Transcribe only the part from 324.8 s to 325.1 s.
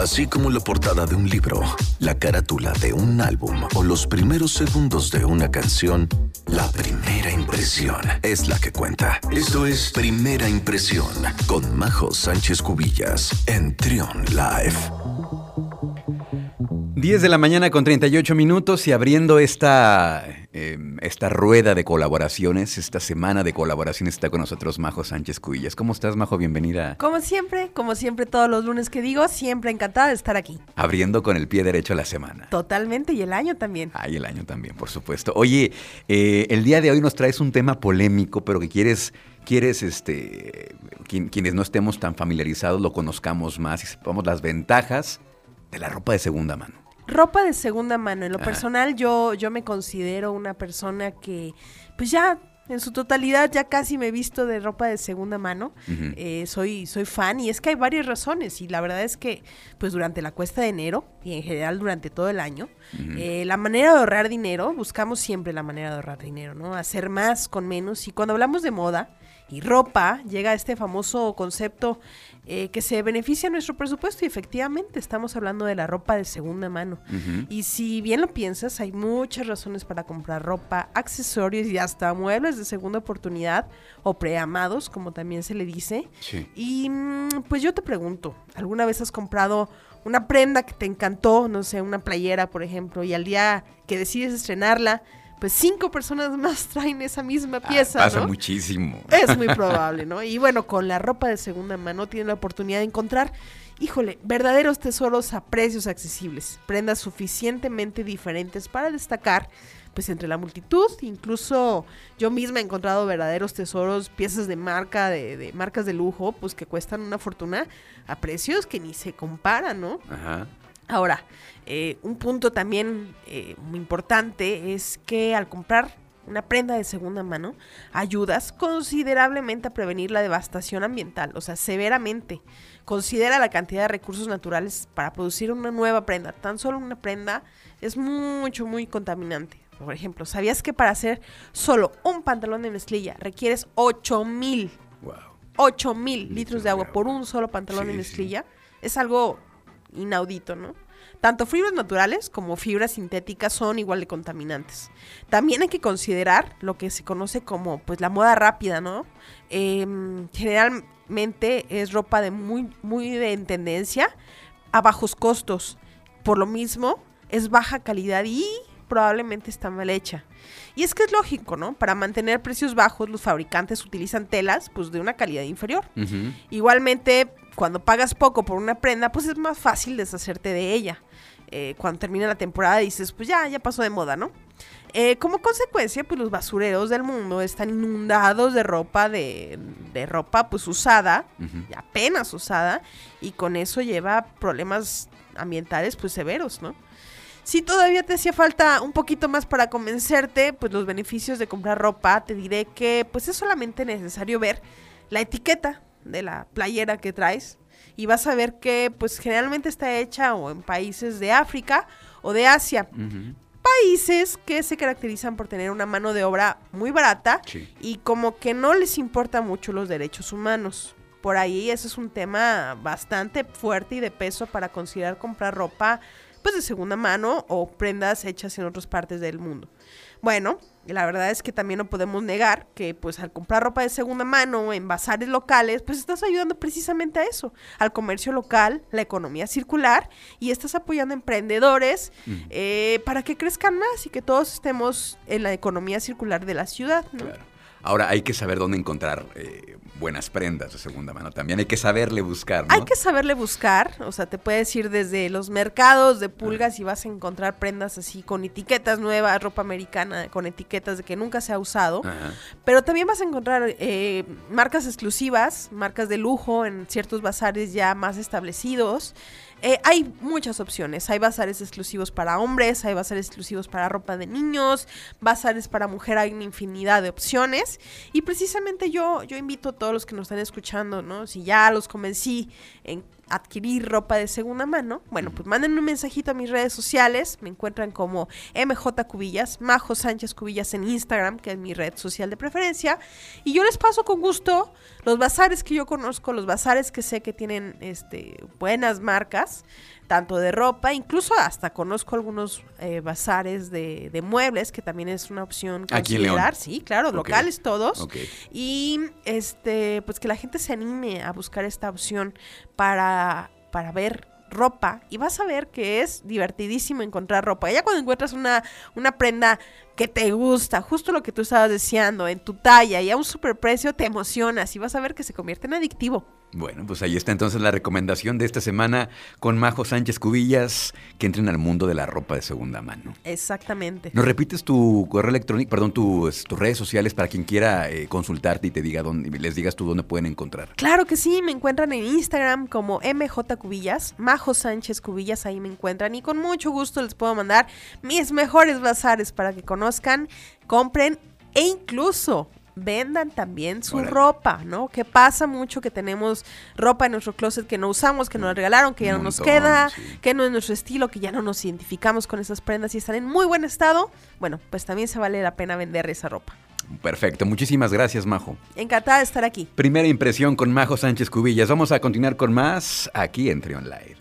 a